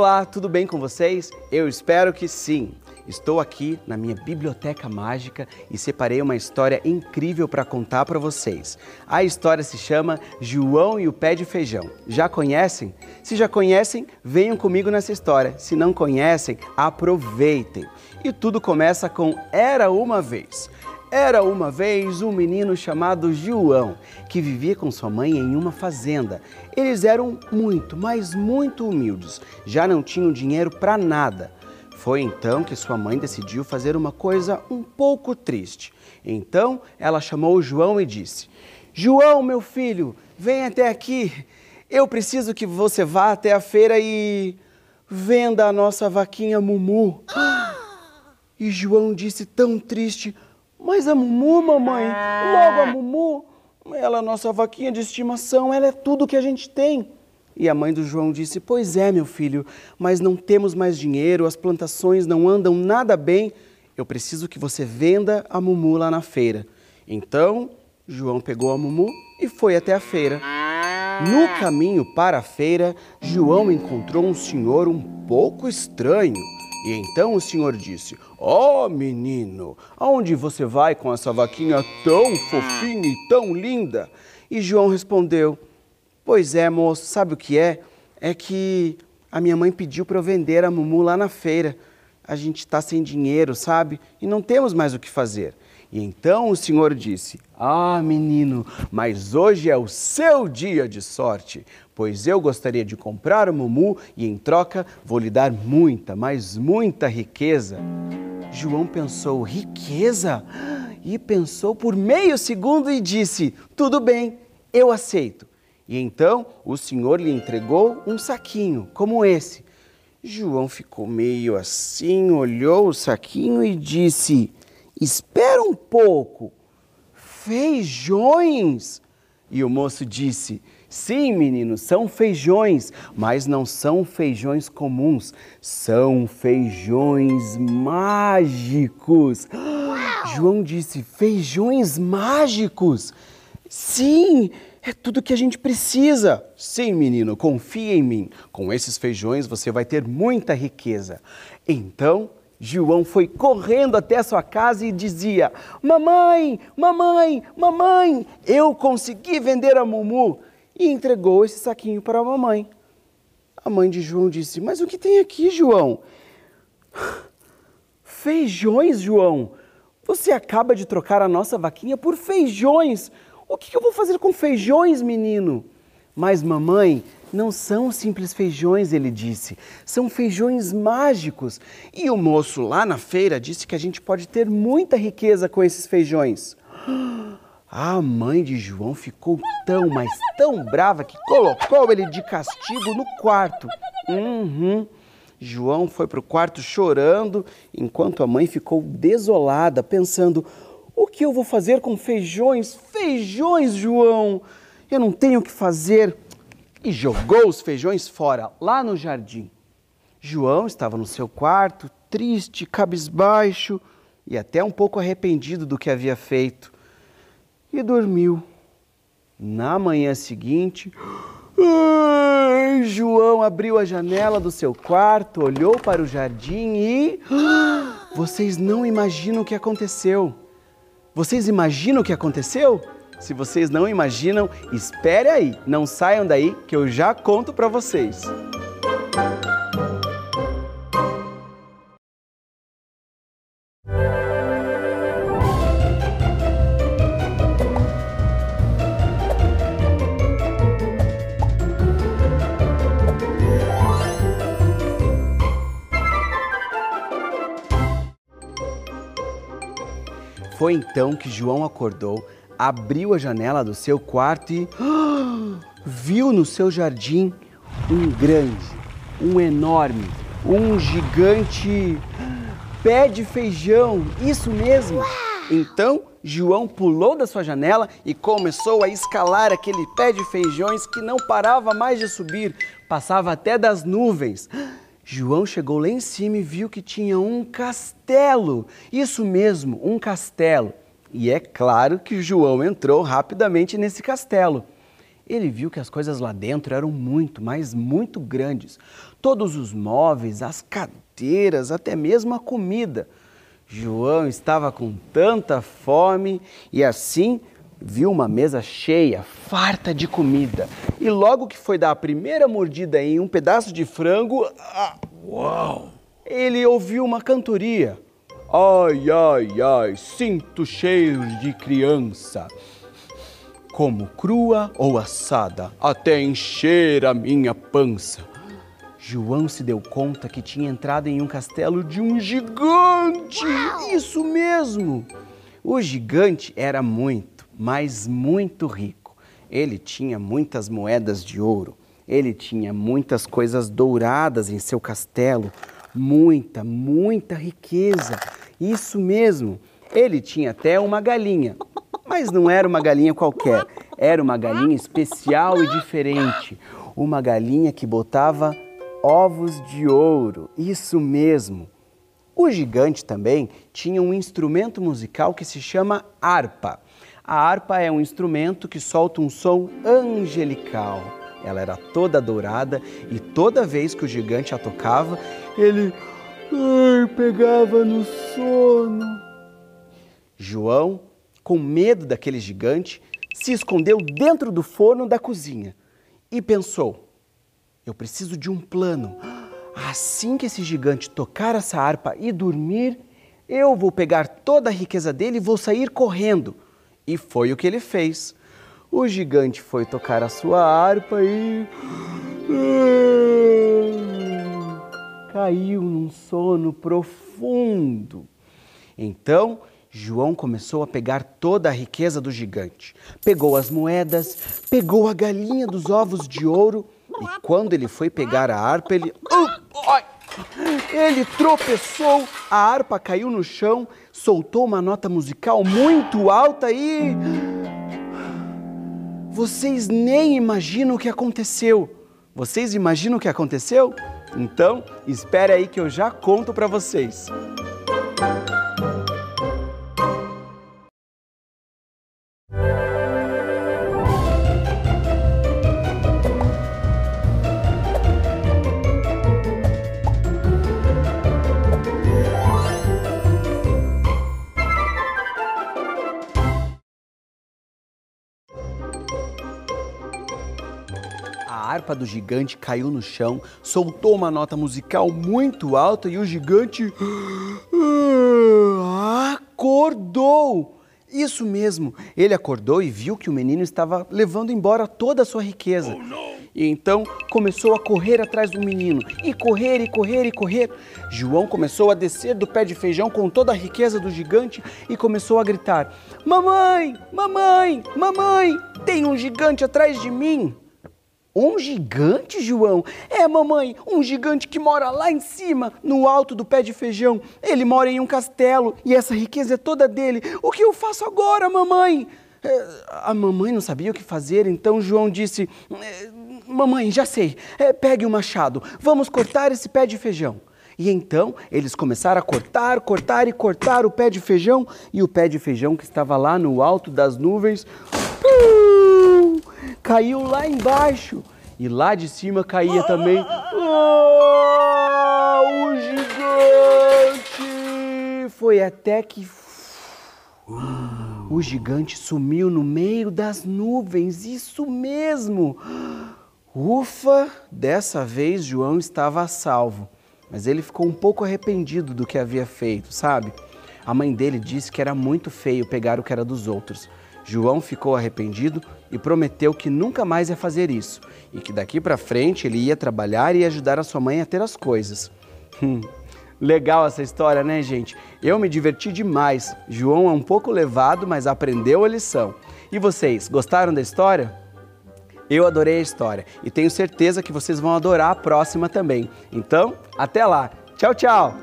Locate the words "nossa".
45.72-46.08, 54.22-54.52, 171.28-171.58